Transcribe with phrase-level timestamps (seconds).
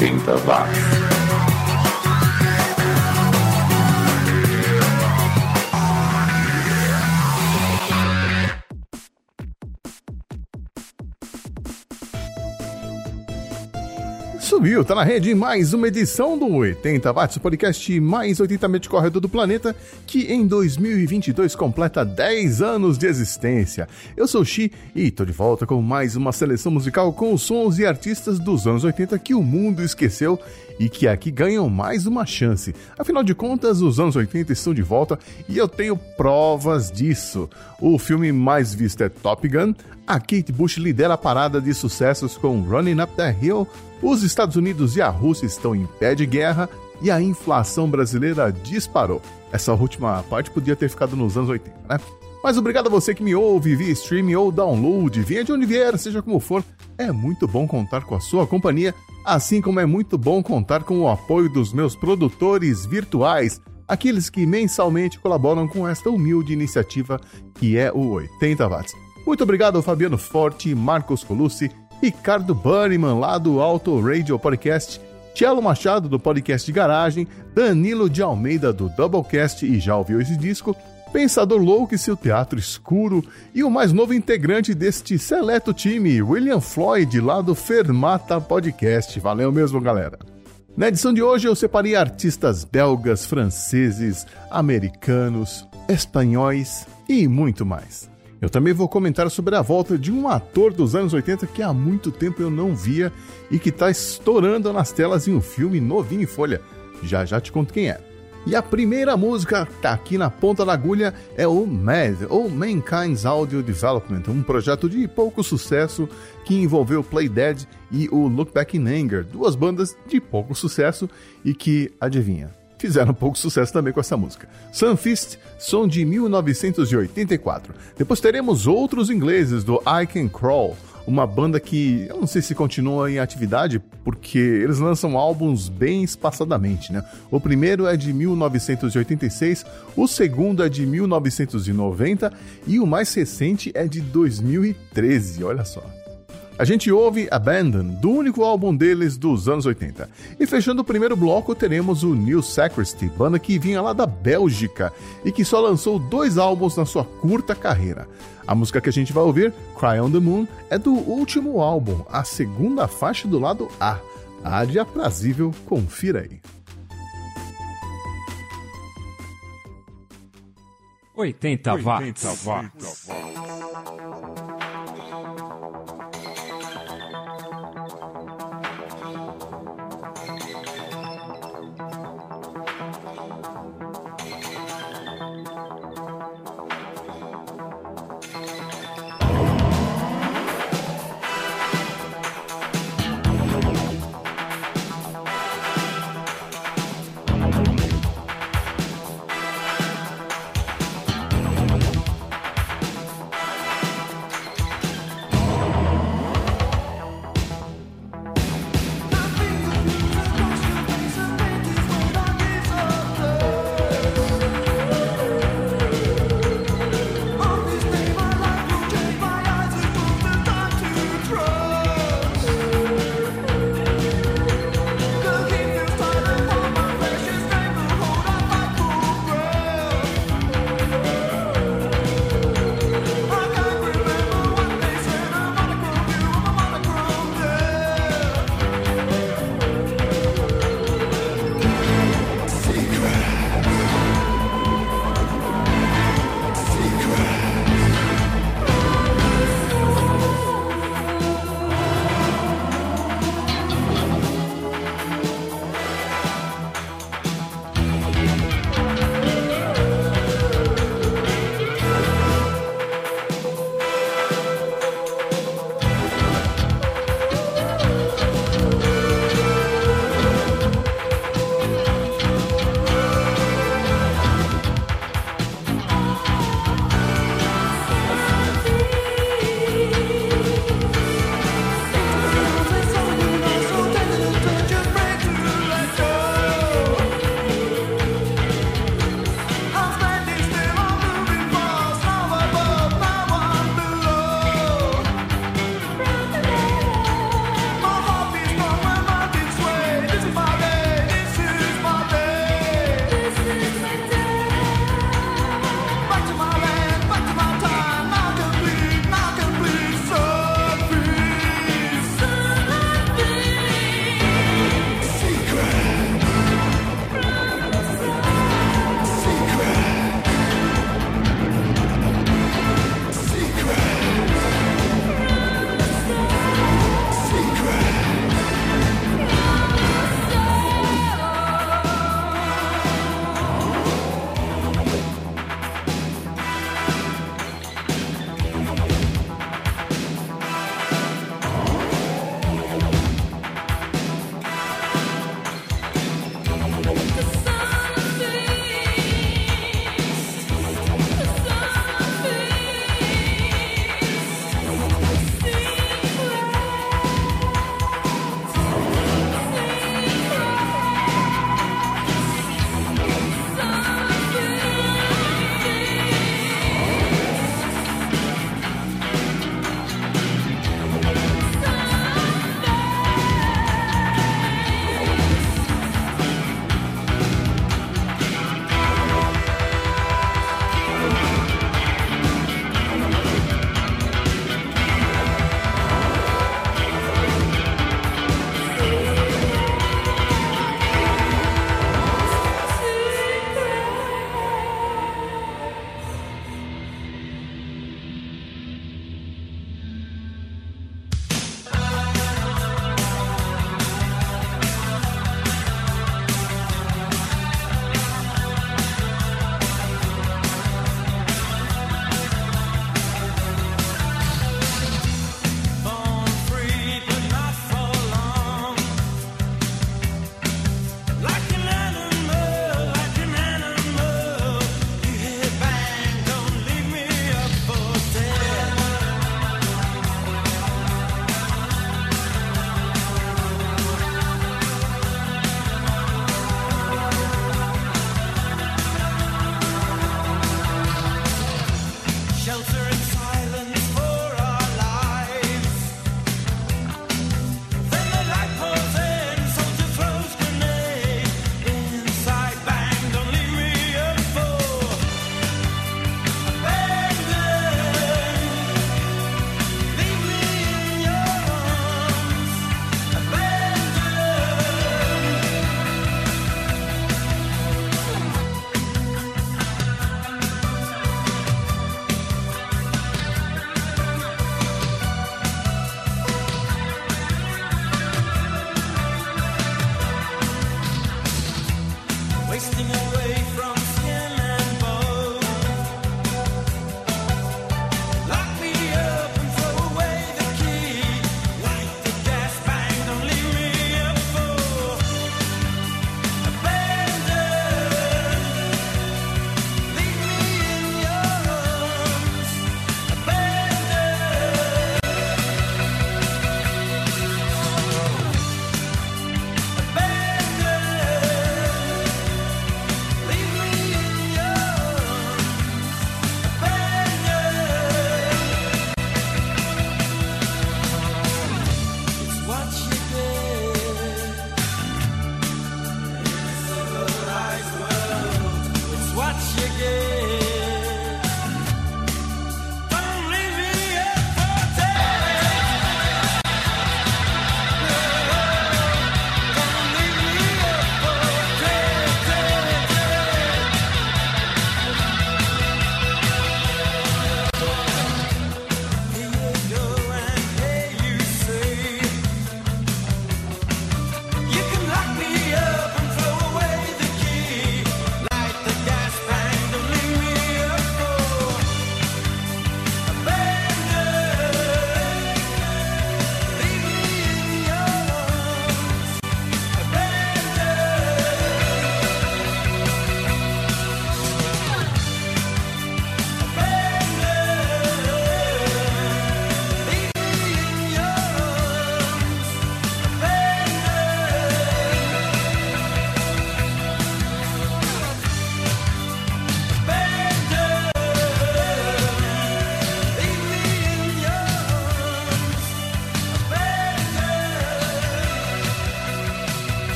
[0.00, 1.07] 80 watts.
[14.78, 19.20] Subiu, tá na rede mais uma edição do 80 Watts, o podcast mais 80 corredor
[19.20, 19.74] do planeta,
[20.06, 23.88] que em 2022 completa 10 anos de existência.
[24.16, 27.42] Eu sou o Xi e tô de volta com mais uma seleção musical com os
[27.42, 30.38] sons e artistas dos anos 80 que o mundo esqueceu
[30.78, 32.72] e que aqui ganham mais uma chance.
[32.96, 37.50] Afinal de contas, os anos 80 estão de volta e eu tenho provas disso.
[37.80, 39.74] O filme mais visto é Top Gun,
[40.08, 43.68] a Kate Bush lidera a parada de sucessos com Running Up the Hill,
[44.02, 46.66] os Estados Unidos e a Rússia estão em pé de guerra
[47.02, 49.20] e a inflação brasileira disparou.
[49.52, 52.00] Essa última parte podia ter ficado nos anos 80, né?
[52.42, 55.98] Mas obrigado a você que me ouve via streaming ou download, venha de onde vier,
[55.98, 56.64] seja como for.
[56.96, 58.94] É muito bom contar com a sua companhia,
[59.26, 64.46] assim como é muito bom contar com o apoio dos meus produtores virtuais, aqueles que
[64.46, 67.20] mensalmente colaboram com esta humilde iniciativa
[67.54, 69.07] que é o 80 Watts.
[69.28, 71.70] Muito obrigado ao Fabiano Forte, Marcos Colucci,
[72.02, 74.98] Ricardo Bunnyman, lá do Auto Radio Podcast,
[75.34, 80.34] Tielo Machado, do Podcast de Garagem, Danilo de Almeida, do Doublecast, e já ouviu esse
[80.34, 80.74] disco,
[81.12, 83.22] Pensador Louco e seu Teatro Escuro,
[83.54, 89.20] e o mais novo integrante deste seleto time, William Floyd, lá do Fermata Podcast.
[89.20, 90.18] Valeu mesmo, galera!
[90.74, 98.08] Na edição de hoje eu separei artistas belgas, franceses, americanos, espanhóis e muito mais.
[98.40, 101.72] Eu também vou comentar sobre a volta de um ator dos anos 80 que há
[101.72, 103.12] muito tempo eu não via
[103.50, 106.60] e que está estourando nas telas em um filme novinho em folha.
[107.02, 108.00] Já já te conto quem é.
[108.46, 113.26] E a primeira música tá aqui na ponta da agulha é o MAD, ou Mankind's
[113.26, 116.08] Audio Development, um projeto de pouco sucesso
[116.44, 121.10] que envolveu Play Dead e o Look Back in Anger, duas bandas de pouco sucesso
[121.44, 124.48] e que, adivinha, fizeram pouco sucesso também com essa música.
[124.72, 127.74] Sunfist, som de 1984.
[127.96, 132.54] Depois teremos outros ingleses do I Can Crawl, uma banda que eu não sei se
[132.54, 137.02] continua em atividade, porque eles lançam álbuns bem espaçadamente, né?
[137.30, 139.64] O primeiro é de 1986,
[139.96, 142.30] o segundo é de 1990
[142.66, 145.97] e o mais recente é de 2013, olha só.
[146.58, 150.10] A gente ouve Abandon, do único álbum deles dos anos 80.
[150.40, 154.92] E fechando o primeiro bloco, teremos o New Sacristy, banda que vinha lá da Bélgica
[155.24, 158.08] e que só lançou dois álbuns na sua curta carreira.
[158.44, 162.04] A música que a gente vai ouvir, Cry on the Moon, é do último álbum,
[162.10, 164.00] a segunda faixa do lado A.
[164.42, 166.40] A de aprazível, confira aí.
[171.14, 172.24] 80 watts.
[172.24, 173.08] 80 watts.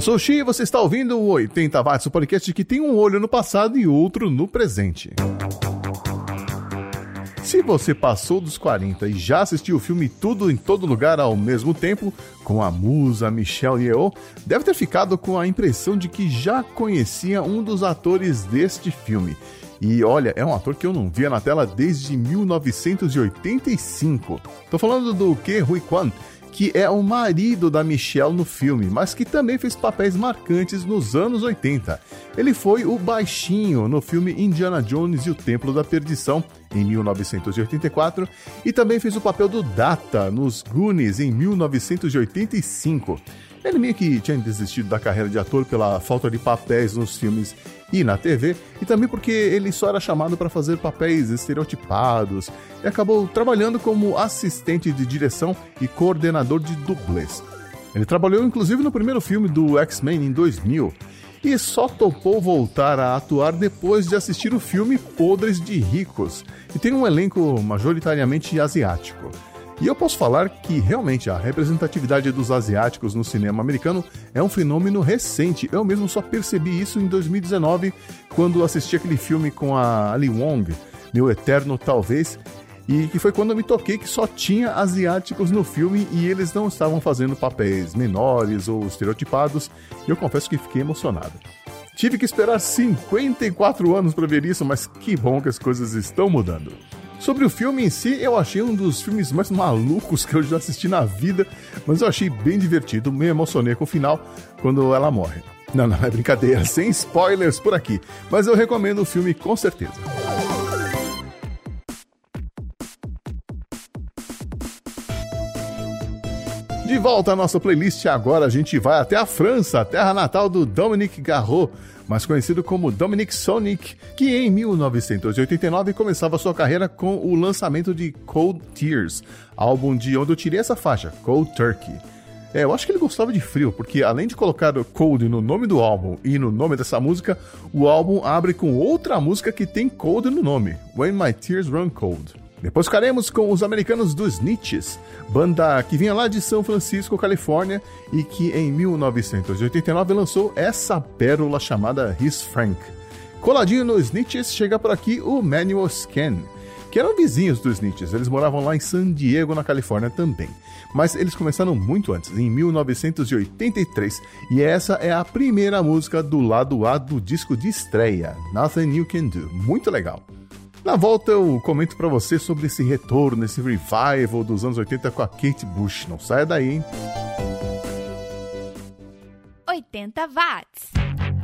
[0.00, 2.80] Eu sou o Xi e você está ouvindo o 80 Watts, o podcast que tem
[2.80, 5.10] um olho no passado e outro no presente.
[7.44, 11.36] Se você passou dos 40 e já assistiu o filme Tudo em Todo Lugar ao
[11.36, 14.10] mesmo tempo, com a musa Michelle Yeoh,
[14.46, 19.36] deve ter ficado com a impressão de que já conhecia um dos atores deste filme.
[19.82, 24.40] E olha, é um ator que eu não via na tela desde 1985.
[24.70, 26.10] Tô falando do Ke Huy Kwan,
[26.52, 31.14] que é o marido da Michelle no filme, mas que também fez papéis marcantes nos
[31.14, 32.00] anos 80.
[32.36, 36.42] Ele foi o baixinho no filme Indiana Jones e o Templo da Perdição,
[36.74, 38.28] em 1984,
[38.64, 43.20] e também fez o papel do Data nos Goonies, em 1985.
[43.64, 47.54] Ele meio que tinha desistido da carreira de ator pela falta de papéis nos filmes
[47.92, 52.50] e na TV, e também porque ele só era chamado para fazer papéis estereotipados
[52.82, 57.42] e acabou trabalhando como assistente de direção e coordenador de dublês.
[57.94, 60.92] Ele trabalhou inclusive no primeiro filme do X-Men em 2000
[61.42, 66.78] e só topou voltar a atuar depois de assistir o filme Podres de Ricos, que
[66.78, 69.30] tem um elenco majoritariamente asiático.
[69.80, 74.48] E eu posso falar que realmente a representatividade dos asiáticos no cinema americano é um
[74.48, 75.70] fenômeno recente.
[75.72, 77.94] Eu mesmo só percebi isso em 2019,
[78.34, 80.74] quando assisti aquele filme com a Ali Wong,
[81.14, 82.38] Meu Eterno Talvez,
[82.86, 86.52] e que foi quando eu me toquei que só tinha asiáticos no filme e eles
[86.52, 89.70] não estavam fazendo papéis menores ou estereotipados,
[90.06, 91.32] e eu confesso que fiquei emocionado.
[91.96, 96.28] Tive que esperar 54 anos para ver isso, mas que bom que as coisas estão
[96.28, 96.70] mudando.
[97.20, 100.56] Sobre o filme em si, eu achei um dos filmes mais malucos que eu já
[100.56, 101.46] assisti na vida,
[101.86, 104.24] mas eu achei bem divertido, me emocionei com o final
[104.62, 105.42] quando ela morre.
[105.74, 108.00] Não, não, é brincadeira, sem spoilers por aqui,
[108.30, 109.92] mas eu recomendo o filme com certeza.
[117.00, 121.22] Volta à nossa playlist, agora a gente vai até a França, terra natal do Dominique
[121.22, 121.72] Garraud,
[122.06, 128.12] mais conhecido como Dominic Sonic, que em 1989 começava sua carreira com o lançamento de
[128.26, 129.22] Cold Tears,
[129.56, 131.94] álbum de onde eu tirei essa faixa, Cold Turkey.
[132.52, 135.66] É, eu acho que ele gostava de frio, porque além de colocar Cold no nome
[135.66, 137.38] do álbum e no nome dessa música,
[137.72, 141.88] o álbum abre com outra música que tem Cold no nome, When My Tears Run
[141.88, 142.34] Cold.
[142.62, 144.98] Depois ficaremos com os americanos dos Snitches,
[145.30, 151.58] banda que vinha lá de São Francisco, Califórnia, e que em 1989 lançou essa pérola
[151.58, 152.78] chamada His Frank.
[153.40, 156.36] Coladinho nos Snitches chega por aqui o Manual Scan,
[156.90, 160.50] que eram vizinhos dos Snitches, eles moravam lá em San Diego, na Califórnia também.
[160.92, 166.84] Mas eles começaram muito antes, em 1983, e essa é a primeira música do lado
[166.84, 169.48] A do disco de estreia, Nothing You Can Do.
[169.50, 170.20] Muito legal.
[170.84, 175.22] Na volta eu comento para você sobre esse retorno, esse revival dos anos 80 com
[175.22, 176.06] a Kate Bush.
[176.08, 176.84] Não saia daí, hein?
[179.68, 181.39] 80 watts.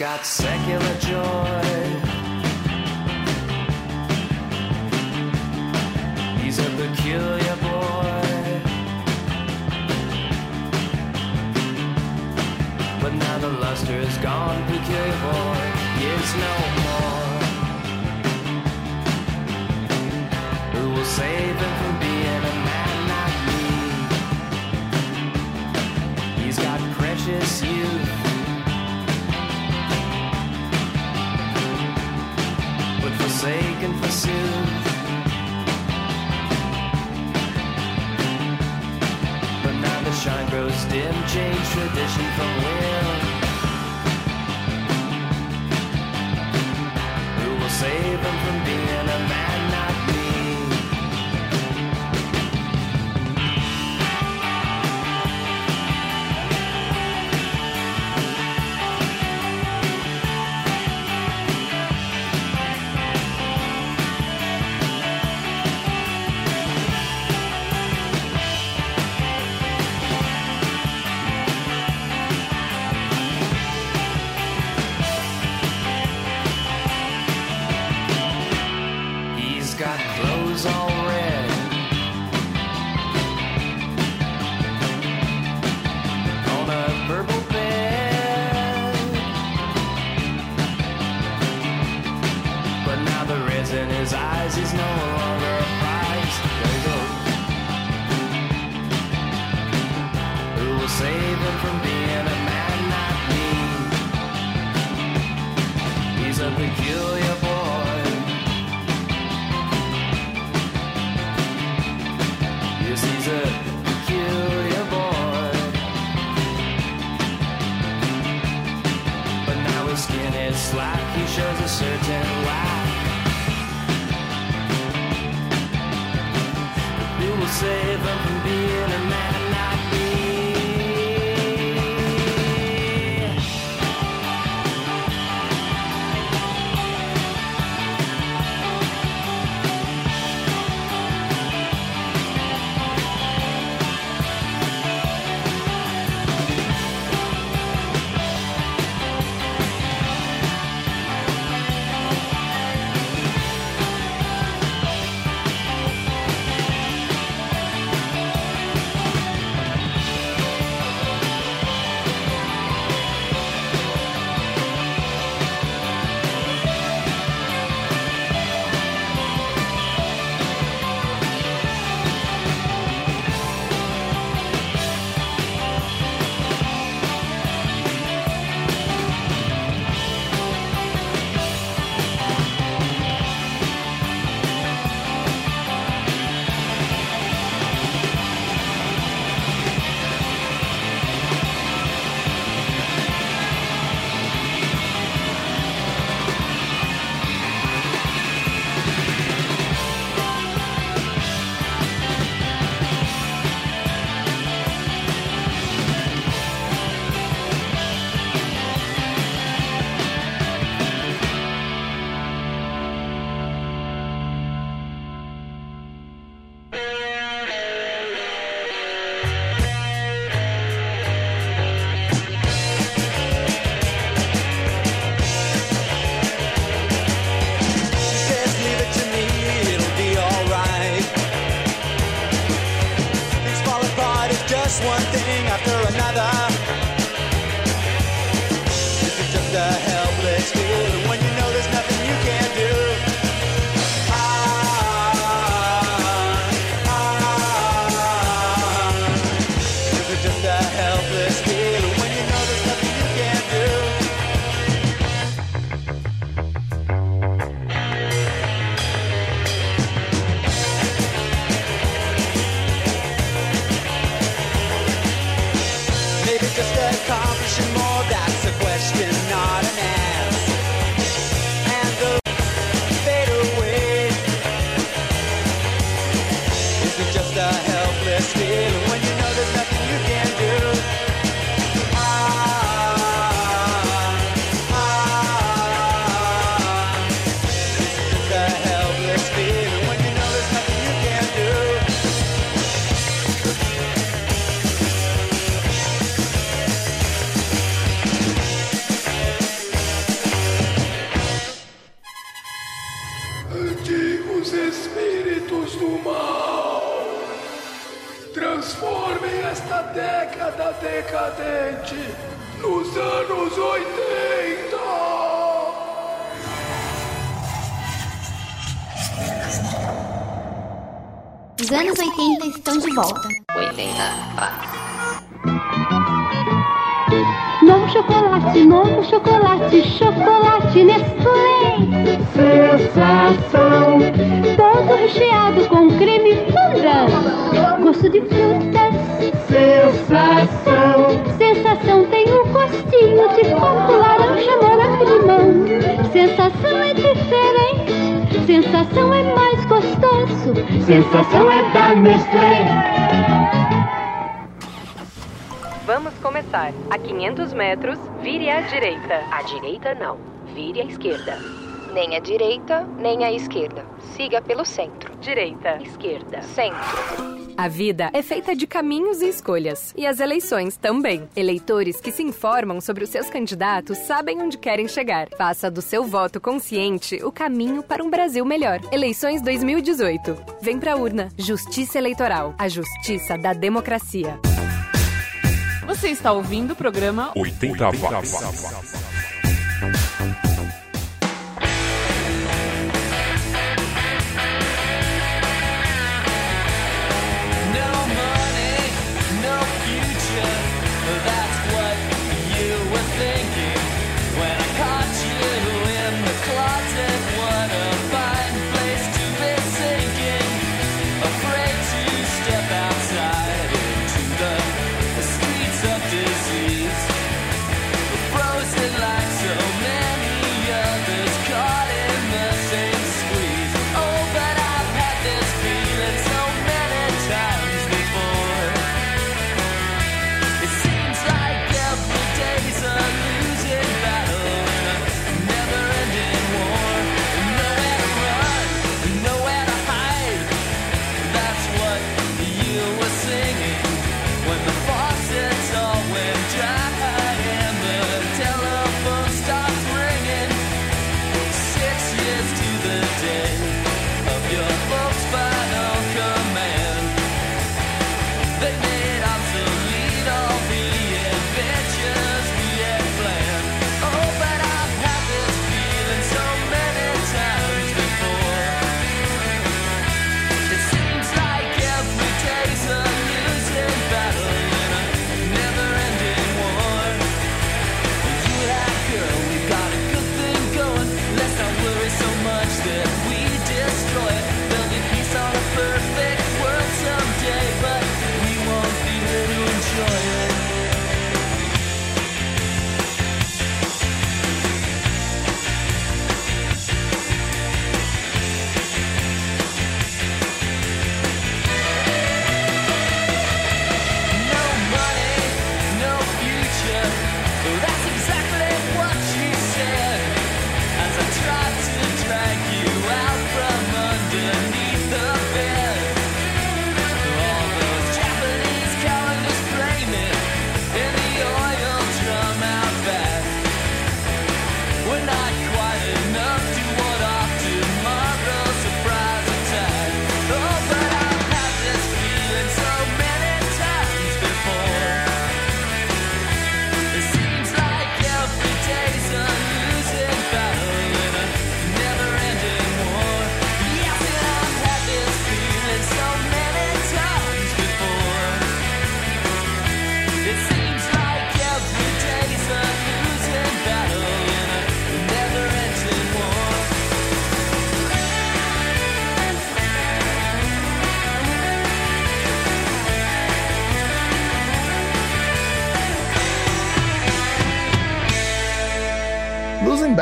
[0.00, 1.29] Got secular joy.
[41.40, 42.69] Change tradition from
[329.70, 331.76] chocolate, chocolate Nestlé.
[332.34, 334.00] Sensação.
[334.56, 337.06] Todo recheado com creme funda.
[337.82, 338.94] Gosto de frutas.
[339.46, 341.20] Sensação.
[341.38, 345.64] Sensação tem um gostinho de coco, laranja, morango, limão.
[346.12, 348.46] Sensação é diferente.
[348.46, 350.54] Sensação é mais gostoso.
[350.84, 352.59] Sensação é da Nestlé.
[356.02, 356.72] Vamos começar.
[356.88, 359.16] A 500 metros, vire à direita.
[359.30, 360.16] À direita não,
[360.54, 361.36] vire à esquerda.
[361.92, 363.84] Nem à direita, nem à esquerda.
[364.16, 365.14] Siga pelo centro.
[365.18, 365.76] Direita.
[365.82, 366.40] Esquerda.
[366.40, 366.80] Centro.
[367.54, 369.92] A vida é feita de caminhos e escolhas.
[369.94, 371.28] E as eleições também.
[371.36, 375.28] Eleitores que se informam sobre os seus candidatos sabem onde querem chegar.
[375.36, 378.80] Faça do seu voto consciente o caminho para um Brasil melhor.
[378.90, 380.34] Eleições 2018.
[380.62, 381.28] Vem pra urna.
[381.36, 382.54] Justiça Eleitoral.
[382.56, 384.40] A justiça da democracia.
[385.90, 389.09] Você está ouvindo o programa 80 watts.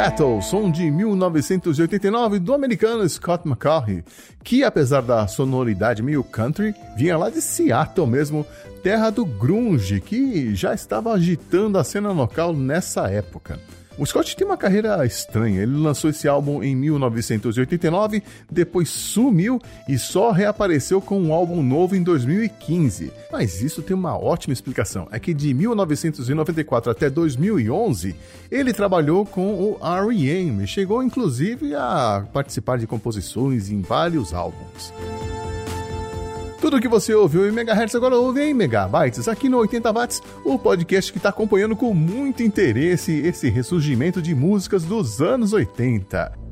[0.08, 4.02] Battle, som de 1989 do americano Scott McCaughey,
[4.42, 8.46] que apesar da sonoridade meio country, vinha lá de Seattle mesmo,
[8.82, 13.60] terra do grunge, que já estava agitando a cena local nessa época.
[13.98, 15.60] O Scott tem uma carreira estranha.
[15.60, 21.96] Ele lançou esse álbum em 1989, depois sumiu e só reapareceu com um álbum novo
[21.96, 23.12] em 2015.
[23.32, 25.08] Mas isso tem uma ótima explicação.
[25.10, 28.14] É que de 1994 até 2011,
[28.48, 30.62] ele trabalhou com o R.E.M.
[30.62, 34.92] e chegou inclusive a participar de composições em vários álbuns.
[36.60, 40.58] Tudo que você ouviu em megahertz agora ouve em megabytes, aqui no 80 watts, o
[40.58, 46.48] podcast que está acompanhando com muito interesse esse ressurgimento de músicas dos anos 80.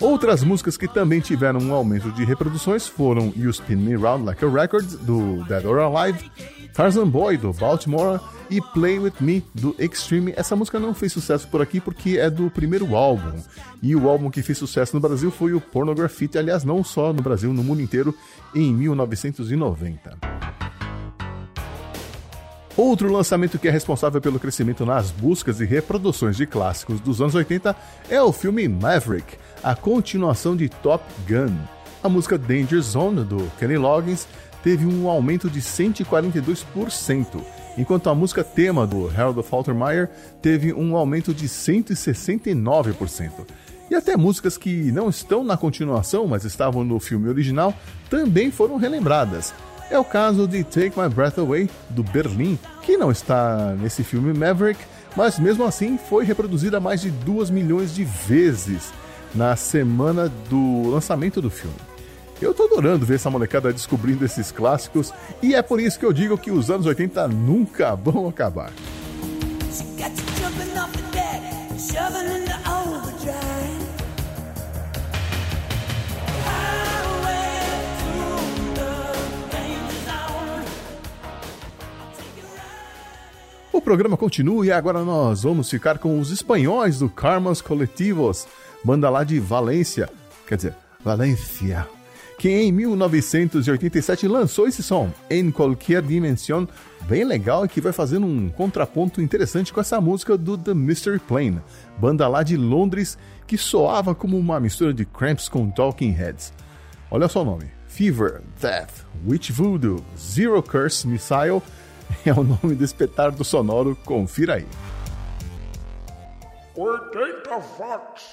[0.00, 4.42] Outras músicas que também tiveram um aumento de reproduções foram You Spin Me Round Like
[4.42, 6.30] a Record, do Dead or Alive,
[6.72, 10.32] Tarzan Boy, do Baltimore, e Play With Me, do Extreme.
[10.36, 13.38] Essa música não fez sucesso por aqui porque é do primeiro álbum.
[13.82, 17.22] E o álbum que fez sucesso no Brasil foi o Pornography, aliás, não só no
[17.22, 18.14] Brasil, no mundo inteiro,
[18.54, 20.18] em 1990.
[22.80, 27.34] Outro lançamento que é responsável pelo crescimento nas buscas e reproduções de clássicos dos anos
[27.34, 27.76] 80
[28.08, 31.54] é o filme Maverick, a continuação de Top Gun.
[32.02, 34.26] A música Danger Zone, do Kenny Loggins,
[34.62, 37.44] teve um aumento de 142%,
[37.76, 40.08] enquanto a música tema do Harold Faltermeyer
[40.40, 43.30] teve um aumento de 169%.
[43.90, 47.74] E até músicas que não estão na continuação, mas estavam no filme original,
[48.08, 49.52] também foram relembradas.
[49.90, 54.32] É o caso de Take My Breath Away, do Berlim, que não está nesse filme
[54.32, 54.80] Maverick,
[55.16, 58.92] mas mesmo assim foi reproduzida mais de 2 milhões de vezes
[59.34, 61.74] na semana do lançamento do filme.
[62.40, 65.12] Eu tô adorando ver essa molecada descobrindo esses clássicos
[65.42, 68.72] e é por isso que eu digo que os anos 80 nunca vão acabar.
[83.72, 88.48] O programa continua e agora nós vamos ficar com os espanhóis do Karmas Coletivos,
[88.82, 90.10] banda lá de Valência,
[90.44, 91.86] quer dizer, Valência,
[92.36, 96.66] que em 1987 lançou esse som, Em Qualquer Dimensão,
[97.02, 101.20] bem legal e que vai fazendo um contraponto interessante com essa música do The Mystery
[101.20, 101.60] Plane,
[101.96, 103.16] banda lá de Londres
[103.46, 106.52] que soava como uma mistura de Cramps com Talking Heads.
[107.08, 111.62] Olha só o nome: Fever, Death, Witch Voodoo, Zero Curse Missile
[112.24, 114.66] é o nome desse petardo sonoro, confira aí.
[116.76, 118.32] 80 watts.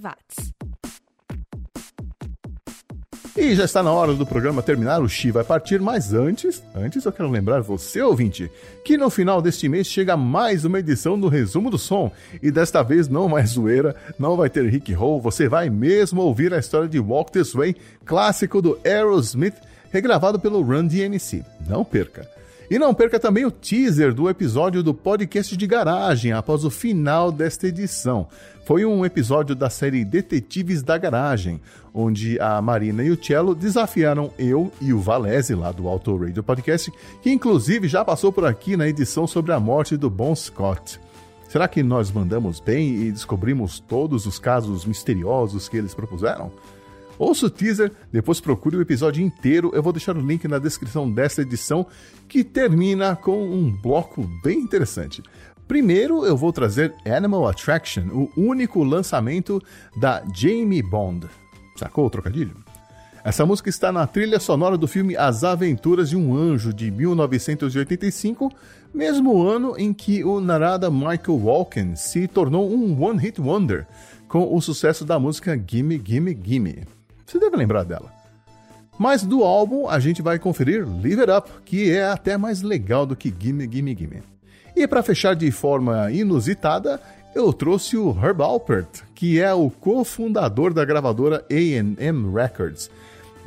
[0.00, 0.52] Watts.
[3.34, 7.02] E já está na hora do programa terminar, o Xi vai partir, mas antes, antes
[7.02, 8.50] eu quero lembrar você, ouvinte,
[8.84, 12.12] que no final deste mês chega mais uma edição do Resumo do Som,
[12.42, 16.52] e desta vez não mais zoeira, não vai ter Rick Roll, você vai mesmo ouvir
[16.52, 17.74] a história de Walk This Way,
[18.04, 19.56] clássico do Aerosmith,
[19.90, 21.42] regravado pelo Run DMC.
[21.66, 22.31] Não perca!
[22.72, 27.30] E não perca também o teaser do episódio do podcast de garagem após o final
[27.30, 28.26] desta edição.
[28.64, 31.60] Foi um episódio da série Detetives da Garagem,
[31.92, 36.42] onde a Marina e o Cello desafiaram eu e o Valese, lá do Auto Radio
[36.42, 36.90] Podcast,
[37.22, 40.98] que inclusive já passou por aqui na edição sobre a morte do Bon Scott.
[41.50, 46.50] Será que nós mandamos bem e descobrimos todos os casos misteriosos que eles propuseram?
[47.18, 49.70] Ouça o teaser, depois procure o episódio inteiro.
[49.74, 51.86] Eu vou deixar o link na descrição desta edição,
[52.28, 55.22] que termina com um bloco bem interessante.
[55.68, 59.62] Primeiro, eu vou trazer Animal Attraction, o único lançamento
[59.96, 61.28] da Jamie Bond.
[61.76, 62.54] Sacou o trocadilho?
[63.24, 68.50] Essa música está na trilha sonora do filme As Aventuras de um Anjo, de 1985,
[68.92, 73.86] mesmo ano em que o narada Michael Walken se tornou um one-hit wonder
[74.28, 76.82] com o sucesso da música Gimme Gimme Gimme.
[77.32, 78.12] Você deve lembrar dela.
[78.98, 83.06] Mas do álbum a gente vai conferir Live It Up, que é até mais legal
[83.06, 84.22] do que Gimme Gimme Gimme.
[84.76, 87.00] E para fechar de forma inusitada,
[87.34, 92.90] eu trouxe o Herb Alpert, que é o cofundador da gravadora A&M Records,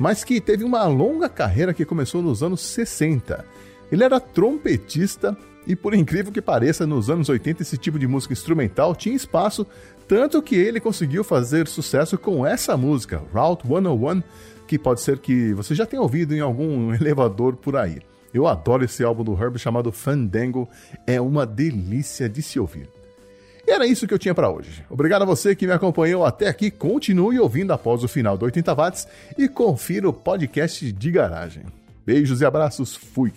[0.00, 3.44] mas que teve uma longa carreira que começou nos anos 60.
[3.92, 8.32] Ele era trompetista e, por incrível que pareça, nos anos 80 esse tipo de música
[8.32, 9.64] instrumental tinha espaço
[10.08, 14.22] tanto que ele conseguiu fazer sucesso com essa música, Route 101,
[14.66, 18.00] que pode ser que você já tenha ouvido em algum elevador por aí.
[18.32, 20.68] Eu adoro esse álbum do Herb chamado Fandango,
[21.06, 22.88] é uma delícia de se ouvir.
[23.66, 24.84] E era isso que eu tinha para hoje.
[24.88, 26.70] Obrigado a você que me acompanhou até aqui.
[26.70, 31.64] Continue ouvindo após o final do 80 watts e confira o podcast de garagem.
[32.04, 32.94] Beijos e abraços.
[32.94, 33.32] Fui.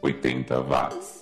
[0.00, 1.17] Oitenta watts.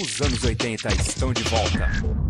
[0.00, 2.29] Os anos 80 estão de volta.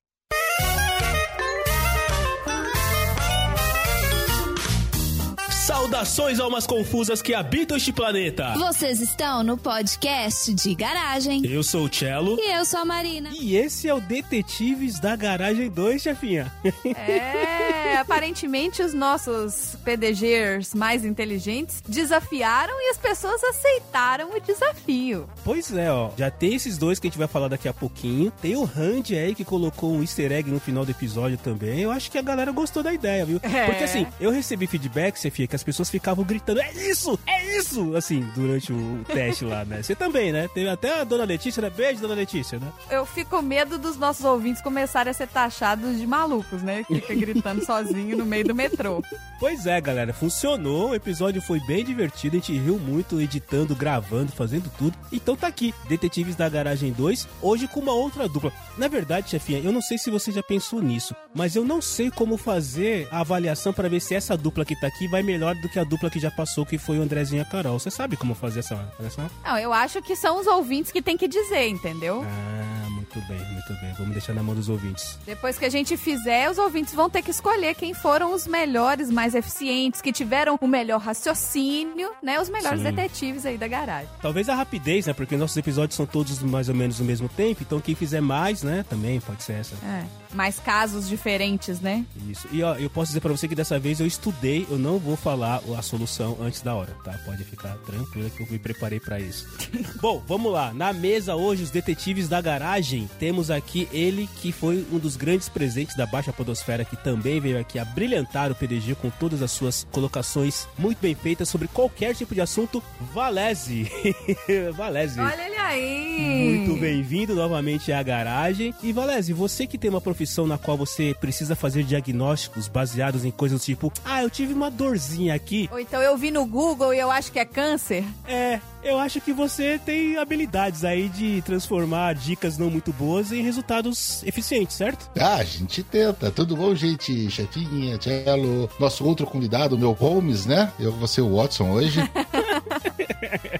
[5.91, 8.53] Saudações almas confusas que habitam este planeta.
[8.57, 11.45] Vocês estão no podcast de garagem.
[11.45, 12.37] Eu sou o Cello.
[12.39, 13.29] E eu sou a Marina.
[13.33, 16.49] E esse é o Detetives da Garagem 2, chefinha.
[16.95, 25.27] É, aparentemente os nossos PDGers mais inteligentes desafiaram e as pessoas aceitaram o desafio.
[25.43, 26.11] Pois é, ó.
[26.15, 28.31] Já tem esses dois que a gente vai falar daqui a pouquinho.
[28.41, 31.81] Tem o Randy aí que colocou um easter egg no final do episódio também.
[31.81, 33.41] Eu acho que a galera gostou da ideia, viu?
[33.43, 33.65] É.
[33.65, 37.95] Porque assim, eu recebi feedback, Sefia, que as pessoas ficavam gritando, é isso, é isso,
[37.95, 39.81] assim, durante o teste lá, né?
[39.81, 40.47] Você também, né?
[40.53, 41.69] Teve até a dona Letícia, né?
[41.69, 42.71] Beijo, dona Letícia, né?
[42.89, 46.83] Eu fico com medo dos nossos ouvintes começarem a ser taxados de malucos, né?
[46.83, 49.03] Que fica gritando sozinho no meio do metrô.
[49.39, 50.89] Pois é, galera, funcionou.
[50.89, 52.35] O episódio foi bem divertido.
[52.35, 54.95] A gente riu muito editando, gravando, fazendo tudo.
[55.11, 58.53] Então tá aqui, Detetives da Garagem 2, hoje com uma outra dupla.
[58.77, 62.11] Na verdade, chefinha, eu não sei se você já pensou nisso, mas eu não sei
[62.11, 65.55] como fazer a avaliação para ver se essa dupla que tá aqui vai me melhor
[65.55, 67.79] do que a dupla que já passou, que foi o Andrezinho e a Carol.
[67.79, 69.29] Você sabe como fazer essa avaliação?
[69.43, 72.23] Não, eu acho que são os ouvintes que tem que dizer, entendeu?
[72.23, 73.93] Ah, muito bem, muito bem.
[73.97, 75.17] Vamos deixar na mão dos ouvintes.
[75.25, 79.09] Depois que a gente fizer, os ouvintes vão ter que escolher quem foram os melhores,
[79.09, 82.39] mais eficientes, que tiveram o melhor raciocínio, né?
[82.39, 82.91] Os melhores Sim.
[82.91, 84.09] detetives aí da garagem.
[84.21, 85.13] Talvez a rapidez, né?
[85.13, 88.63] Porque nossos episódios são todos mais ou menos no mesmo tempo, então quem fizer mais,
[88.63, 88.85] né?
[88.89, 89.75] Também pode ser essa.
[89.85, 90.20] É.
[90.33, 92.05] Mais casos diferentes, né?
[92.29, 92.47] Isso.
[92.51, 95.15] E ó, eu posso dizer pra você que dessa vez eu estudei, eu não vou
[95.15, 97.11] falar a solução antes da hora, tá?
[97.25, 99.47] Pode ficar tranquila que eu me preparei pra isso.
[100.01, 100.73] Bom, vamos lá.
[100.73, 103.09] Na mesa hoje, os detetives da garagem.
[103.19, 107.59] Temos aqui ele que foi um dos grandes presentes da Baixa Podosfera, que também veio
[107.59, 112.15] aqui a brilhantar o PDG com todas as suas colocações muito bem feitas sobre qualquer
[112.15, 112.81] tipo de assunto.
[113.13, 113.89] Valese.
[114.75, 115.19] Valese.
[115.19, 116.65] Olha ele aí!
[116.65, 118.73] Muito bem-vindo novamente à garagem.
[118.81, 123.31] E Valese, você que tem uma profissão na qual você precisa fazer diagnósticos baseados em
[123.31, 125.69] coisas tipo, ah, eu tive uma dorzinha aqui.
[125.71, 128.03] Ou então eu vi no Google e eu acho que é câncer.
[128.27, 133.41] É, eu acho que você tem habilidades aí de transformar dicas não muito boas em
[133.41, 135.09] resultados eficientes, certo?
[135.19, 136.31] Ah, a gente tenta.
[136.31, 137.29] Tudo bom, gente?
[137.29, 140.71] Chefinha, Cello, nosso outro convidado, meu Holmes, né?
[140.79, 141.99] Eu vou ser o Watson hoje.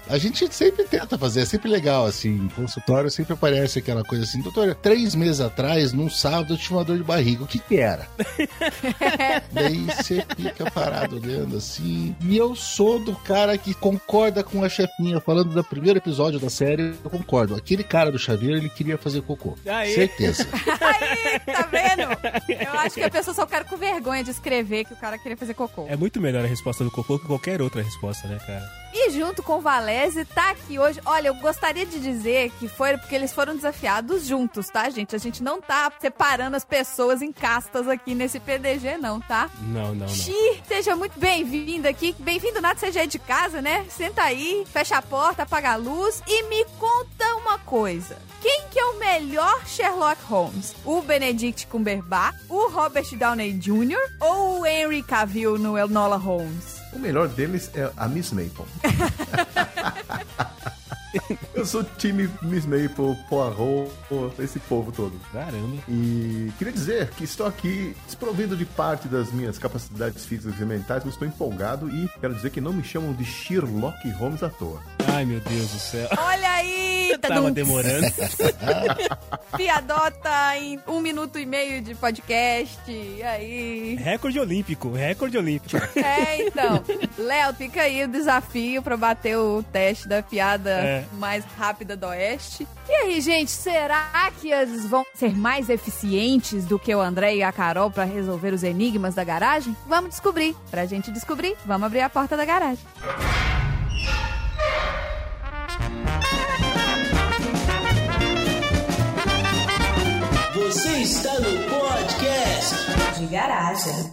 [0.08, 2.30] A gente sempre tenta fazer, é sempre legal, assim.
[2.30, 6.74] Em consultório sempre aparece aquela coisa assim, doutora, três meses atrás, num sábado, eu tive
[6.74, 7.44] uma dor de barriga.
[7.44, 8.06] O que que era?
[9.50, 12.14] Daí você fica parado olhando assim.
[12.20, 16.50] E eu sou do cara que concorda com a chefinha, falando do primeiro episódio da
[16.50, 17.54] série, eu concordo.
[17.54, 19.56] Aquele cara do chaveiro, ele queria fazer cocô.
[19.66, 19.94] Aê.
[19.94, 20.46] Certeza.
[20.80, 22.02] Aí, tá vendo?
[22.48, 25.36] Eu acho que a pessoa só fica com vergonha de escrever que o cara queria
[25.36, 25.86] fazer cocô.
[25.88, 28.81] É muito melhor a resposta do cocô que qualquer outra resposta, né, cara?
[28.94, 31.00] E junto com o Valese, tá aqui hoje.
[31.06, 35.16] Olha, eu gostaria de dizer que foi porque eles foram desafiados juntos, tá, gente?
[35.16, 39.50] A gente não tá separando as pessoas em castas aqui nesse PDG, não, tá?
[39.62, 40.08] Não, não, não.
[40.08, 40.34] Xi,
[40.68, 42.14] seja muito bem-vindo aqui.
[42.18, 43.86] Bem-vindo, nada, você já é de casa, né?
[43.88, 48.18] Senta aí, fecha a porta, apaga a luz e me conta uma coisa.
[48.42, 50.74] Quem que é o melhor Sherlock Holmes?
[50.84, 54.00] O Benedict Cumberbatch, o Robert Downey Jr.
[54.20, 56.81] ou o Henry Cavill no Enola Holmes?
[56.92, 58.66] O melhor deles é a Miss Maple.
[61.54, 63.90] Eu sou time Miss Maple, Poirot,
[64.38, 65.12] esse povo todo.
[65.32, 65.82] Caramba.
[65.88, 71.02] E queria dizer que estou aqui desprovido de parte das minhas capacidades físicas e mentais,
[71.04, 74.80] mas estou empolgado e quero dizer que não me chamam de Sherlock Holmes à toa.
[75.08, 76.08] Ai, meu Deus do céu.
[76.18, 77.18] Olha aí!
[77.20, 77.52] Tava tadum.
[77.52, 78.06] demorando.
[79.56, 82.80] Piadota em um minuto e meio de podcast.
[82.90, 83.94] E aí?
[83.96, 85.76] recorde olímpico, recorde olímpico.
[85.98, 86.82] É, então.
[87.18, 91.04] Léo, fica aí o desafio pra bater o teste da piada É.
[91.14, 92.66] mais rápida do Oeste.
[92.88, 97.42] E aí, gente, será que eles vão ser mais eficientes do que o André e
[97.42, 99.76] a Carol pra resolver os enigmas da garagem?
[99.86, 100.56] Vamos descobrir.
[100.70, 102.84] Pra gente descobrir, vamos abrir a porta da garagem.
[110.54, 112.74] Você está no podcast
[113.18, 114.12] De garagem.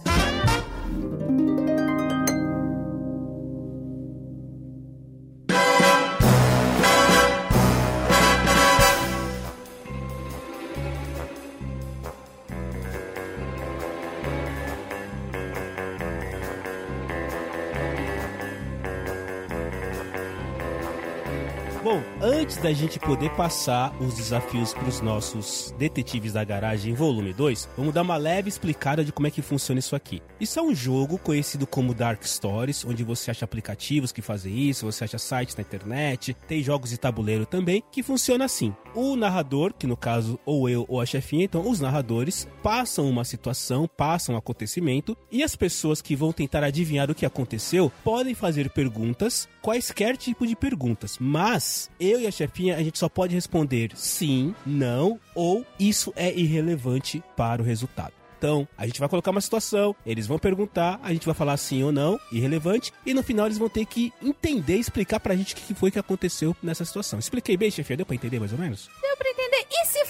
[22.50, 27.68] Antes da gente poder passar os desafios para os nossos detetives da garagem volume 2,
[27.76, 30.20] vamos dar uma leve explicada de como é que funciona isso aqui.
[30.40, 34.84] Isso é um jogo conhecido como Dark Stories, onde você acha aplicativos que fazem isso,
[34.84, 38.74] você acha sites na internet, tem jogos de tabuleiro também, que funciona assim.
[38.96, 43.24] O narrador, que no caso ou eu ou a chefinha, então os narradores passam uma
[43.24, 48.34] situação, passam um acontecimento, e as pessoas que vão tentar adivinhar o que aconteceu podem
[48.34, 53.34] fazer perguntas, quaisquer tipo de perguntas, mas eu e a chefinha a gente só pode
[53.34, 58.12] responder sim, não ou isso é irrelevante para o resultado.
[58.38, 61.82] Então, a gente vai colocar uma situação, eles vão perguntar, a gente vai falar sim
[61.82, 65.52] ou não, irrelevante, e no final eles vão ter que entender e explicar pra gente
[65.52, 67.18] o que foi que aconteceu nessa situação.
[67.18, 67.98] Expliquei bem, chefinha?
[67.98, 68.88] Deu pra entender mais ou menos?
[69.02, 69.29] Deu pra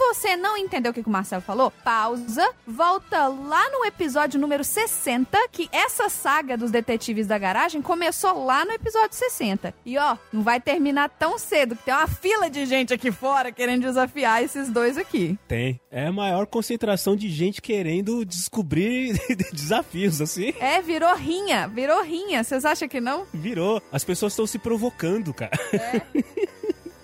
[0.00, 5.38] você não entendeu o que o Marcelo falou, pausa, volta lá no episódio número 60,
[5.52, 9.74] que essa saga dos detetives da garagem começou lá no episódio 60.
[9.84, 13.52] E ó, não vai terminar tão cedo, que tem uma fila de gente aqui fora
[13.52, 15.38] querendo desafiar esses dois aqui.
[15.46, 15.78] Tem.
[15.90, 19.20] É a maior concentração de gente querendo descobrir
[19.52, 20.54] desafios, assim.
[20.58, 22.42] É, virou rinha, virou rinha.
[22.42, 23.26] Vocês acham que não?
[23.34, 23.82] Virou.
[23.92, 25.52] As pessoas estão se provocando, cara.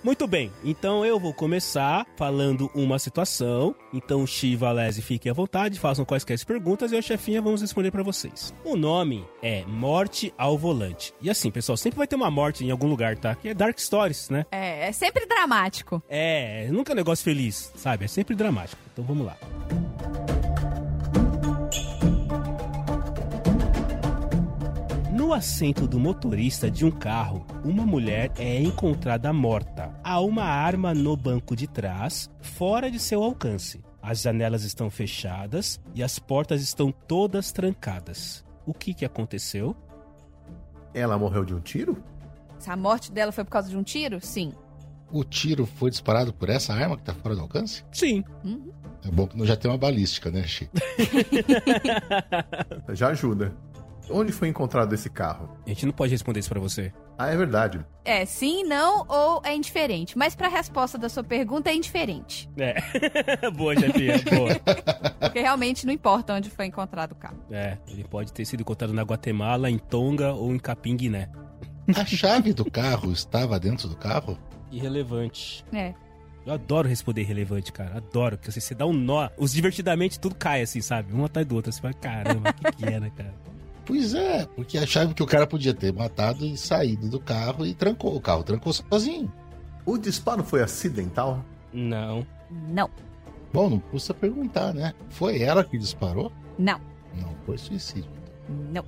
[0.07, 3.75] Muito bem, então eu vou começar falando uma situação.
[3.93, 7.91] Então, Xi e Valese, fiquem à vontade, façam quaisquer perguntas e eu, chefinha, vamos responder
[7.91, 8.55] pra vocês.
[8.65, 11.13] O nome é Morte ao Volante.
[11.21, 13.35] E assim, pessoal, sempre vai ter uma morte em algum lugar, tá?
[13.35, 14.47] Que é Dark Stories, né?
[14.53, 16.01] É, é sempre dramático.
[16.09, 18.05] É, nunca é um negócio feliz, sabe?
[18.05, 18.81] É sempre dramático.
[18.93, 19.37] Então vamos lá.
[25.17, 29.99] No assento do motorista de um carro, uma mulher é encontrada morta.
[30.05, 33.83] Há uma arma no banco de trás, fora de seu alcance.
[34.03, 38.45] As janelas estão fechadas e as portas estão todas trancadas.
[38.67, 39.75] O que, que aconteceu?
[40.93, 41.97] Ela morreu de um tiro?
[42.59, 44.21] Se a morte dela foi por causa de um tiro?
[44.21, 44.53] Sim.
[45.11, 47.83] O tiro foi disparado por essa arma que tá fora do alcance?
[47.91, 48.23] Sim.
[48.45, 48.71] Uhum.
[49.03, 50.69] É bom que não já tem uma balística, né, Chi?
[52.93, 53.57] Já ajuda.
[54.11, 55.57] Onde foi encontrado esse carro?
[55.67, 56.93] A gente não pode responder isso pra você.
[57.19, 57.85] Ah, é verdade.
[58.05, 60.17] É sim, não ou é indiferente.
[60.17, 62.49] Mas pra resposta da sua pergunta é indiferente.
[62.57, 62.77] É.
[63.51, 64.55] boa, chefinha, boa.
[65.19, 67.39] Porque realmente não importa onde foi encontrado o carro.
[67.51, 71.29] É, ele pode ter sido encontrado na Guatemala, em Tonga ou em Capim, Guiné.
[71.95, 74.39] A chave do carro estava dentro do carro?
[74.71, 75.65] Irrelevante.
[75.73, 75.95] É.
[76.45, 77.97] Eu adoro responder irrelevante, cara.
[77.97, 78.37] Adoro.
[78.39, 79.29] Porque você dá um nó.
[79.37, 81.13] Os divertidamente tudo cai assim, sabe?
[81.13, 81.73] Um atrás do outro.
[81.73, 83.35] Você fala, caramba, o que, que era, cara?
[83.87, 87.64] Pois é, porque a chave que o cara podia ter matado e saído do carro
[87.64, 89.32] e trancou o carro, trancou sozinho.
[89.87, 91.45] O disparo foi acidental?
[91.72, 92.26] Não.
[92.68, 92.91] Não.
[93.53, 94.93] Bom, não custa perguntar, né?
[95.09, 96.32] Foi ela que disparou?
[96.59, 96.80] Não.
[97.14, 98.11] Não foi suicídio.
[98.49, 98.84] Não.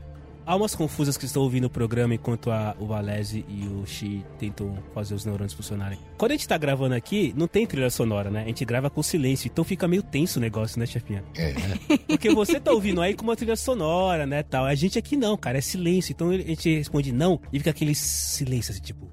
[0.49, 4.25] Há umas confusas que estão ouvindo o programa enquanto a, o Valese e o Xi
[4.39, 5.99] tentam fazer os neurônios funcionarem.
[6.17, 8.45] Quando a gente tá gravando aqui, não tem trilha sonora, né?
[8.45, 11.23] A gente grava com silêncio, então fica meio tenso o negócio, né, chefinha?
[11.37, 11.53] É.
[12.09, 14.65] Porque você tá ouvindo aí com uma trilha sonora, né, tal.
[14.65, 16.13] A gente aqui não, cara, é silêncio.
[16.13, 19.07] Então a gente responde não e fica aquele silêncio assim, tipo...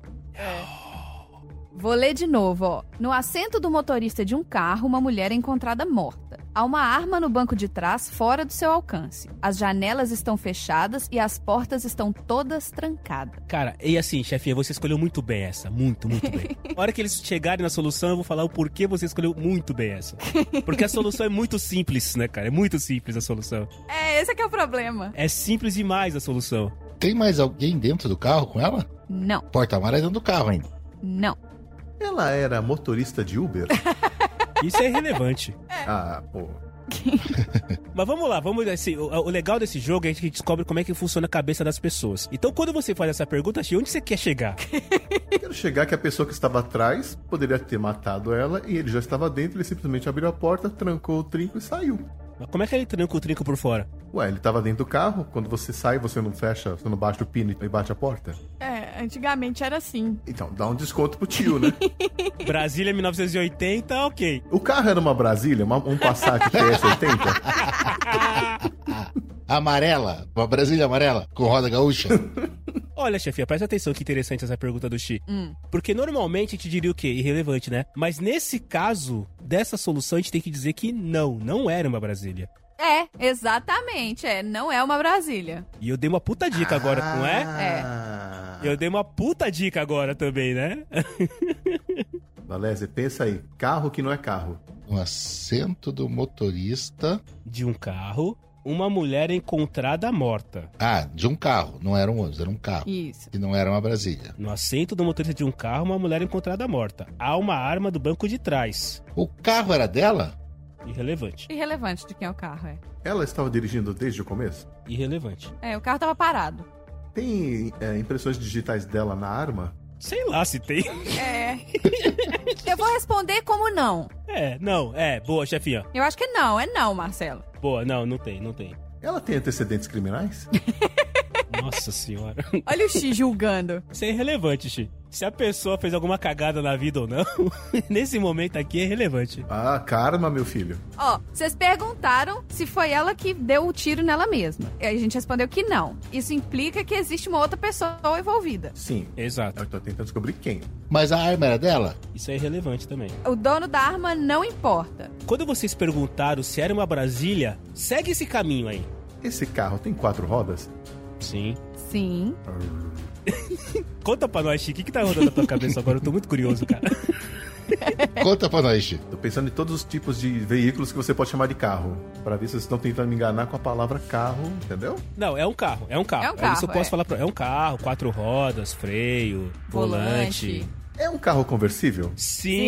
[1.78, 2.84] Vou ler de novo, ó.
[3.00, 6.40] No assento do motorista de um carro, uma mulher é encontrada morta.
[6.56, 9.30] Há uma arma no banco de trás, fora do seu alcance.
[9.42, 13.44] As janelas estão fechadas e as portas estão todas trancadas.
[13.46, 15.70] Cara, e assim, chefinha, você escolheu muito bem essa.
[15.70, 16.56] Muito, muito bem.
[16.76, 19.74] A hora que eles chegarem na solução, eu vou falar o porquê você escolheu muito
[19.74, 20.16] bem essa.
[20.66, 22.48] Porque a solução é muito simples, né, cara?
[22.48, 23.68] É muito simples a solução.
[23.90, 25.12] É, esse é que é o problema.
[25.14, 26.72] É simples demais a solução.
[26.98, 28.86] Tem mais alguém dentro do carro com ela?
[29.10, 29.42] Não.
[29.42, 30.70] Porta-mala é dentro do carro ainda.
[31.04, 31.38] Não.
[32.00, 33.68] Ela era motorista de Uber?
[34.64, 35.56] Isso é irrelevante.
[35.70, 36.48] Ah, pô.
[37.94, 40.64] Mas vamos lá, vamos assim, o, o legal desse jogo é que a gente descobre
[40.64, 42.30] como é que funciona a cabeça das pessoas.
[42.32, 44.56] Então, quando você faz essa pergunta, onde você quer chegar?
[45.30, 49.00] Quero chegar que a pessoa que estava atrás poderia ter matado ela e ele já
[49.00, 52.00] estava dentro, ele simplesmente abriu a porta, trancou o trinco e saiu.
[52.40, 53.88] Mas como é que ele tranca o trinco por fora?
[54.14, 57.22] Ué, ele estava dentro do carro, quando você sai, você não fecha, você não bate
[57.22, 58.34] o pino e bate a porta?
[58.60, 60.20] É, antigamente era assim.
[60.26, 61.74] Então, dá um desconto pro tio, né?
[62.46, 64.44] Brasília 1980, ok.
[64.52, 67.16] O carro era uma Brasília, uma, um Passat TS80?
[69.48, 72.10] amarela, uma Brasília amarela, com roda gaúcha.
[72.98, 75.22] Olha, chefia, presta atenção que interessante essa pergunta do Xi.
[75.28, 75.54] Hum.
[75.70, 77.10] Porque normalmente a gente diria o quê?
[77.10, 77.86] Irrelevante, né?
[77.96, 82.00] Mas nesse caso, dessa solução, a gente tem que dizer que não, não era uma
[82.00, 82.50] Brasília.
[82.80, 84.26] É, exatamente.
[84.26, 85.66] É, não é uma Brasília.
[85.82, 88.62] E eu dei uma puta dica agora, não é?
[88.64, 88.68] É.
[88.68, 90.84] Eu dei uma puta dica agora também, né?
[92.48, 93.42] Valézia, pensa aí.
[93.58, 94.60] Carro que não é carro.
[94.88, 97.20] No assento do motorista.
[97.46, 100.68] De um carro, uma mulher encontrada morta.
[100.80, 101.80] Ah, de um carro.
[101.82, 102.90] Não era um ônibus, era um carro.
[102.90, 103.30] Isso.
[103.32, 104.34] E não era uma Brasília.
[104.40, 107.06] No assento do motorista de um carro, uma mulher encontrada morta.
[107.20, 109.04] Há uma arma do banco de trás.
[109.16, 110.34] O carro era dela?
[110.88, 111.48] Irrelevante.
[111.50, 112.78] Irrelevante de quem é o carro, é.
[113.04, 114.68] Ela estava dirigindo desde o começo?
[114.88, 115.54] Irrelevante.
[115.62, 116.66] É, o carro tava parado.
[117.14, 119.76] Tem é, impressões digitais dela na arma?
[120.06, 120.84] Sei lá se tem.
[121.20, 121.58] É.
[122.72, 124.08] Eu vou responder como não.
[124.28, 125.20] É, não, é.
[125.20, 125.84] Boa, chefinha.
[125.96, 127.44] Eu acho que não, é não, Marcelo.
[127.60, 128.76] Boa, não, não tem, não tem.
[129.02, 130.48] Ela tem antecedentes criminais?
[131.62, 132.46] Nossa senhora.
[132.66, 133.84] Olha o X julgando.
[133.92, 134.90] Isso é irrelevante, Xi.
[135.10, 137.24] Se a pessoa fez alguma cagada na vida ou não,
[137.90, 139.46] nesse momento aqui é relevante.
[139.50, 140.78] Ah, karma, meu filho.
[140.98, 144.70] Ó, vocês perguntaram se foi ela que deu o tiro nela mesma.
[144.78, 145.96] E a gente respondeu que não.
[146.12, 148.72] Isso implica que existe uma outra pessoa envolvida.
[148.76, 149.08] Sim.
[149.16, 149.62] Exato.
[149.62, 150.60] Eu tô tentando descobrir quem.
[150.90, 151.96] Mas a arma era dela?
[152.14, 153.10] Isso é irrelevante também.
[153.26, 155.10] O dono da arma não importa.
[155.26, 158.86] Quando vocês perguntaram se era uma Brasília, segue esse caminho aí.
[159.24, 160.70] Esse carro tem quatro rodas?
[161.20, 161.56] Sim.
[161.90, 162.36] Sim.
[164.04, 165.98] Conta pra nós, Chico, o que, que tá rodando na tua cabeça agora?
[165.98, 166.82] Eu tô muito curioso, cara.
[168.22, 169.04] Conta pra nós, Chico.
[169.10, 171.98] Tô pensando em todos os tipos de veículos que você pode chamar de carro.
[172.24, 174.96] Pra ver se vocês estão tentando me enganar com a palavra carro, entendeu?
[175.18, 176.26] Não, é um carro, é um carro.
[176.26, 176.92] É um carro, Isso eu posso é.
[176.92, 177.18] falar pra...
[177.18, 180.60] É um carro, quatro rodas, freio, volante.
[180.60, 180.86] Volante.
[180.98, 182.12] É um carro conversível?
[182.16, 182.62] Sim!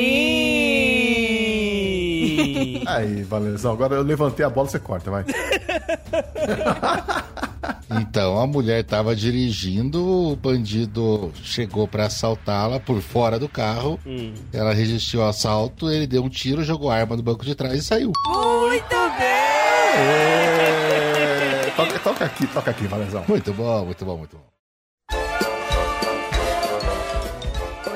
[2.85, 5.23] Aí, Valenzão, agora eu levantei a bola, você corta, vai.
[7.89, 13.99] Então a mulher tava dirigindo, o bandido chegou pra assaltá-la por fora do carro.
[14.05, 14.33] Hum.
[14.53, 17.73] Ela resistiu ao assalto, ele deu um tiro, jogou a arma no banco de trás
[17.73, 18.11] e saiu.
[18.27, 19.27] Muito bem!
[19.99, 23.23] É, toca, toca aqui, toca aqui, Valenzão.
[23.27, 24.57] Muito bom, muito bom, muito bom.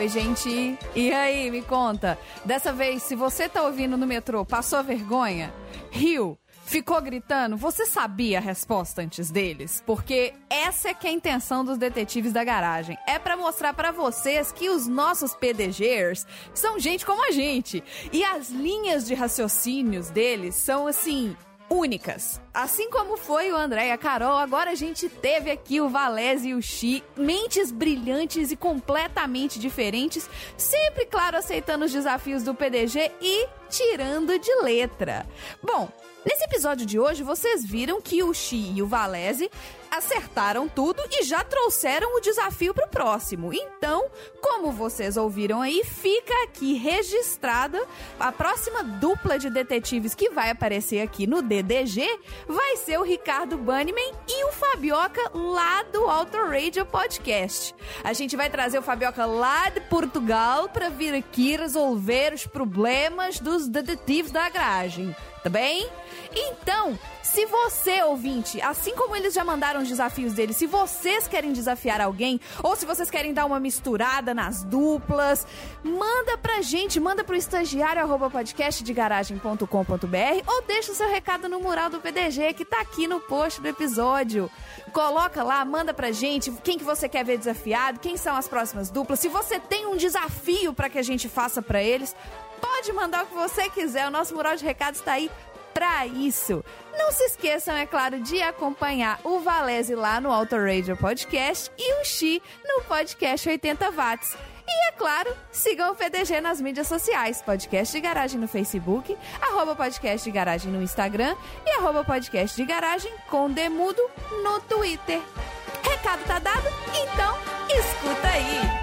[0.01, 0.79] Oi, gente.
[0.95, 2.17] E aí, me conta.
[2.43, 5.53] Dessa vez, se você tá ouvindo no metrô, passou vergonha?
[5.91, 6.39] Riu?
[6.71, 7.57] Ficou gritando?
[7.57, 9.83] Você sabia a resposta antes deles?
[9.85, 12.97] Porque essa é que é a intenção dos detetives da garagem.
[13.05, 17.83] É pra mostrar pra vocês que os nossos PDGers são gente como a gente.
[18.13, 21.35] E as linhas de raciocínios deles são assim
[21.69, 22.40] únicas.
[22.53, 26.49] Assim como foi o André e a Carol, agora a gente teve aqui o Valese
[26.49, 33.09] e o Xi, mentes brilhantes e completamente diferentes, sempre, claro, aceitando os desafios do PDG
[33.21, 35.25] e tirando de letra.
[35.63, 35.87] Bom,
[36.25, 39.49] nesse episódio de hoje vocês viram que o Xi e o Valese
[39.91, 43.53] acertaram tudo e já trouxeram o desafio pro próximo.
[43.53, 44.09] Então,
[44.41, 47.85] como vocês ouviram aí, fica aqui registrada
[48.17, 52.07] a próxima dupla de detetives que vai aparecer aqui no DDG
[52.47, 57.75] vai ser o Ricardo Banniman e o Fabioca lá do Auto Radio Podcast.
[58.03, 63.39] A gente vai trazer o Fabioca lá de Portugal para vir aqui resolver os problemas
[63.39, 65.89] dos detetives da garagem, tá bem?
[66.35, 66.97] Então,
[67.33, 72.01] se você, ouvinte, assim como eles já mandaram os desafios deles, se vocês querem desafiar
[72.01, 75.47] alguém, ou se vocês querem dar uma misturada nas duplas,
[75.81, 79.65] manda pra gente, manda pro estagiário arroba podcastdegaragem.com.br
[80.45, 83.67] ou deixa o seu recado no mural do PDG que tá aqui no post do
[83.67, 84.51] episódio.
[84.91, 88.89] Coloca lá, manda pra gente quem que você quer ver desafiado, quem são as próximas
[88.89, 92.13] duplas, se você tem um desafio para que a gente faça para eles,
[92.59, 95.31] pode mandar o que você quiser, o nosso mural de recados tá aí
[95.73, 96.63] para isso.
[96.97, 102.01] Não se esqueçam, é claro, de acompanhar o Valese lá no Auto Radio Podcast e
[102.01, 104.37] o Xi no podcast 80 Watts.
[104.67, 109.75] E, é claro, sigam o PDG nas mídias sociais, Podcast de Garagem no Facebook, arroba
[109.75, 111.35] Podcast de Garagem no Instagram
[111.65, 114.01] e arroba Podcast de Garagem com Demudo
[114.43, 115.19] no Twitter.
[115.83, 116.67] Recado tá dado?
[116.95, 117.37] Então,
[117.69, 118.81] escuta aí!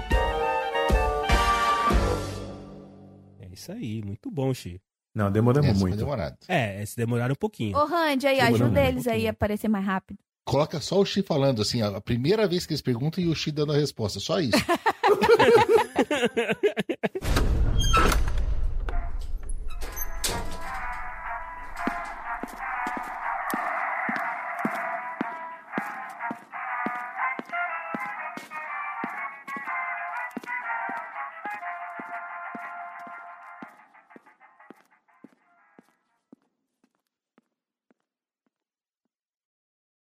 [3.41, 4.79] É isso aí, muito bom, Xi.
[5.13, 5.99] Não, demoramos Esse foi muito.
[5.99, 6.37] demorado.
[6.47, 7.77] É, se demoraram um pouquinho.
[7.77, 10.17] Ô, Randy, aí, Demorou ajuda um eles aí a aparecer mais rápido.
[10.45, 13.51] Coloca só o Xi falando assim, a primeira vez que eles perguntam e o Xi
[13.51, 14.57] dando a resposta, só isso.